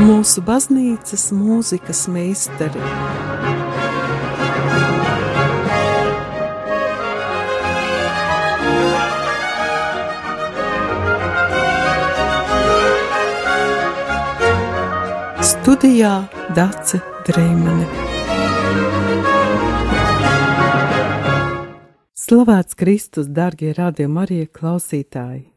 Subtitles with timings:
[0.00, 2.80] mūsu baznīcas mūzikas meistari.
[15.52, 16.14] Studijā
[16.56, 17.86] Dace Dreimane.
[22.22, 25.51] Slavēts Kristus, darbie radījumi, arī klausītāji!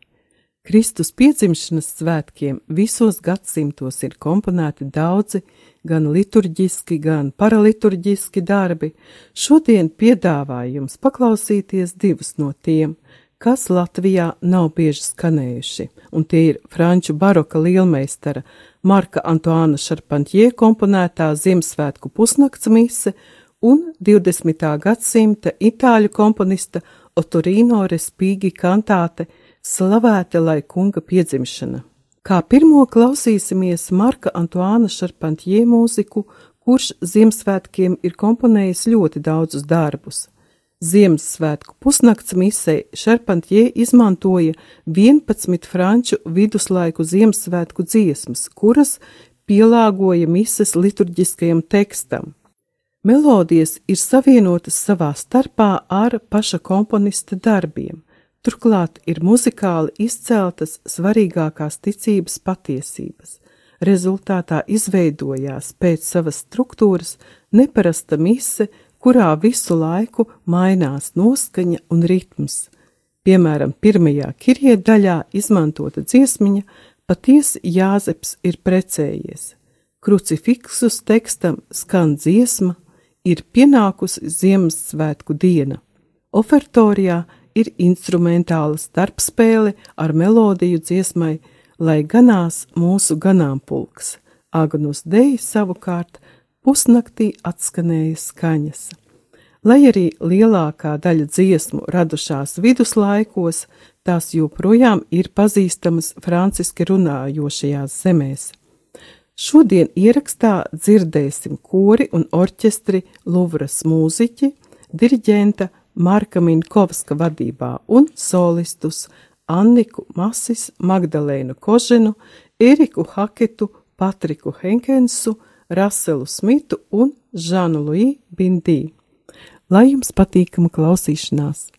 [0.65, 5.43] Kristus piedzimšanas svētkiem visos gadsimtos ir komponēti daudzi
[5.85, 8.89] gan liturģiski, gan paraliturģiski darbi.
[9.37, 12.95] Šodien piedāvāju jums paklausīties divus no tiem,
[13.37, 18.41] kas Latvijā nav bieži skanējuši, un tie ir franču baroka lielmeistara
[18.81, 23.13] Marka Antoāna Šarpantjē komponētā Ziemassvētku pusnakts mise
[23.61, 24.71] un 20.
[24.81, 26.81] gadsimta itāļu komponista
[27.13, 29.29] Otorino Respīgi kantāte–
[29.65, 31.79] Slavēta lai kunga piedzimšana!
[32.21, 36.21] Kā pirmo klausīsimies Marka Antoāna Šarpantjē mūziku,
[36.61, 40.19] kurš Ziemassvētkiem ir komponējis ļoti daudzus darbus.
[40.85, 44.53] Ziemassvētku pusnakts misē Šarpantjē izmantoja
[44.85, 48.99] 11 franču viduslaiku Ziemassvētku dziesmas, kuras
[49.49, 52.35] pielāgoja mises liturģiskajam tekstam.
[53.01, 58.04] Melodijas ir savienotas savā starpā ar paša komponista darbiem.
[58.45, 63.39] Turklāt ir muzikāli izceltas svarīgākās ticības patiesības.
[63.81, 67.15] Rezultātā izveidojās pēc savas struktūras
[67.57, 68.67] neparasta mise,
[69.01, 72.69] kurā visu laiku mainās noskaņa un ritms.
[73.25, 76.61] Piemēram, pirmajā kirjē daļā izmantota dziesmiņa
[77.09, 79.55] patiesi Jāzeps ir precējies.
[80.05, 82.75] Krucifiksus tekstam skan dziesma,
[83.25, 85.79] ir pienākusi Ziemassvētku diena.
[86.29, 87.23] Ofertorijā
[87.55, 91.39] ir instrumentāla starpspēle ar melodiju dziesmai,
[91.79, 94.17] lai ganās mūsu ganāmpulks.
[94.55, 96.21] Agnus Dei savukārt
[96.63, 98.83] pusnaktī atskanēja skaņas.
[99.65, 103.65] Lai arī lielākā daļa dziesmu radušās viduslaikos,
[104.05, 108.51] tās joprojām ir pazīstamas franciski runājošajās zemēs.
[109.35, 114.51] Šodien ierakstā dzirdēsim kori un orķestri Luvras mūziķi,
[114.95, 119.05] diriģenta Marka Minkovska vadībā un solistus
[119.47, 122.15] Anniku Masis, Magdalēnu Koženu,
[122.59, 125.37] Eriku Haketu, Patriku Henkensu,
[125.69, 128.91] Raselu Smitu un Žanu Lui Bindī.
[129.69, 131.69] Lai jums patīkama klausīšanās!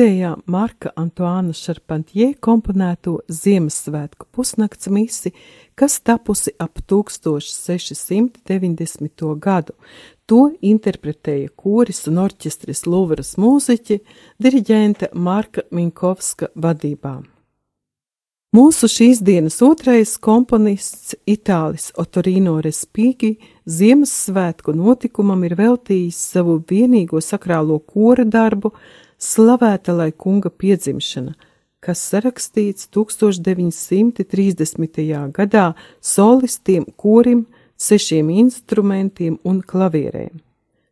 [0.00, 5.28] Dzirdējām Marka Antoāna Šarpantjē komponēto Ziemassvētku pusnakts misi,
[5.76, 9.36] kas tapusi ap 1690.
[9.36, 9.76] gadu.
[10.24, 14.00] To interpretēja koris un orķestris Luvras mūziķi,
[14.40, 17.22] diriģente Marka Minkovska vadībā.
[18.56, 23.36] Mūsu šīs dienas otrais komponists, Itālis Otorino Respīgi,
[23.68, 28.72] Ziemassvētku notikumam ir veltījis savu vienīgo sakrālo kora darbu
[29.20, 31.36] Slavēta lai kunga piedzimšana,
[31.84, 34.96] kas sarakstīts 1930.
[35.36, 37.44] gadā solistiem, korim,
[37.76, 40.40] sešiem instrumentiem un klavierēm.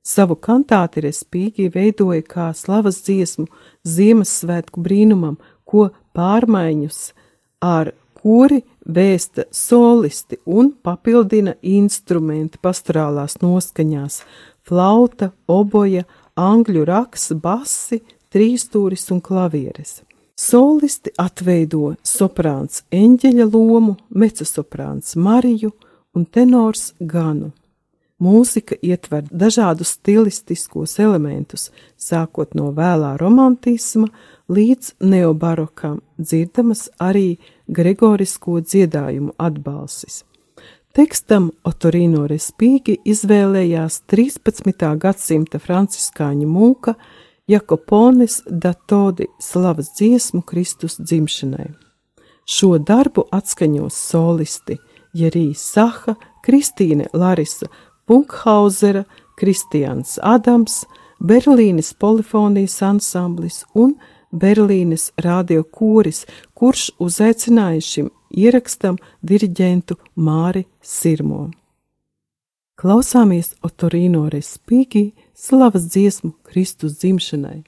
[0.05, 3.47] Savu kantāti Respīgi veidoja kā slavas dziesmu
[3.85, 6.99] Ziemassvētku brīnumam, ko pārmaiņus–
[7.61, 14.23] ar kuri vēsta solisti un papildina instrumenti pastorālās noskaņās-
[14.69, 16.05] flauta, oboja,
[16.37, 18.03] angļu raks, basi,
[18.35, 20.03] trīstūris un klavieres.
[20.39, 25.73] Solisti atveido soprāns eņģeļa lomu, mecosoprāns Mariju
[26.15, 27.51] un tenors Ganu.
[28.23, 34.09] Mūzika ietver dažādus stilistiskos elementus, sākot no vēlā romantisma
[34.51, 37.37] līdz neobarokam, dzirdamas arī
[37.67, 40.25] gregorisko dziedājumu atbalsis.
[40.99, 44.89] Tekstam Otorino Respīgi izvēlējās 13.
[44.99, 46.97] gadsimta franciskāņu mūka
[47.49, 51.71] Jakopones Datodi slavas dziesmu Kristus dzimšanai.
[52.45, 54.77] Šo darbu atskaņos solisti
[55.15, 57.67] Jerī Saha, Kristīne Larisa
[58.07, 59.05] Punkhauzera,
[59.41, 60.85] Kristians Adams,
[61.21, 63.95] Berlīnes polifonijas ansamblis un
[64.33, 71.47] Berlīnes radiokūris, kurš uzaicināja šim ierakstam diriģentu Māri Sirmo.
[72.79, 77.63] Klausāmies Otorino Respīgi slavas dziesmu Kristus dzimšanai.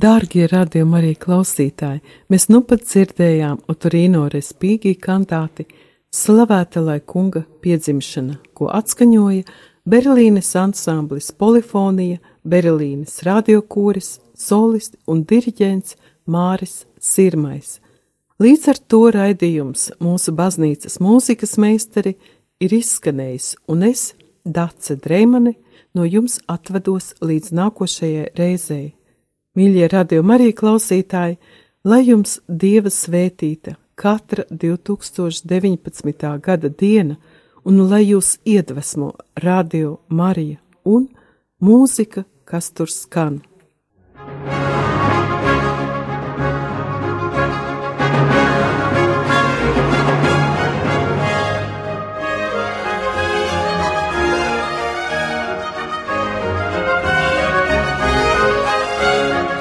[0.00, 1.98] Dārgie radījumi arī klausītāji,
[2.30, 5.66] mēs nu pat dzirdējām Otorino Respīgi kantāti
[6.14, 9.42] Slavēta lai kunga piedzimšana, ko atskaņoja
[9.90, 15.98] Berlīnes ansamblis Polifonija, Berlīnes radiokūris, solisti un diriģents
[16.30, 17.80] Māris Sirmais.
[18.40, 22.14] Līdz ar to raidījums mūsu baznīcas mūzikas meistari
[22.62, 24.14] ir izskanējis, un es,
[24.46, 25.58] Dace Dreimane,
[25.92, 28.94] no jums atvedos līdz nākošajai reizei.
[29.60, 31.34] Mīļie radījumi arī klausītāji,
[31.84, 36.30] lai jums Dieva svētīta katra 2019.
[36.40, 37.18] gada diena,
[37.68, 39.10] un lai jūs iedvesmo
[39.44, 40.56] radio Marija
[40.88, 41.10] un
[41.60, 43.42] mūzika, kas tur skan.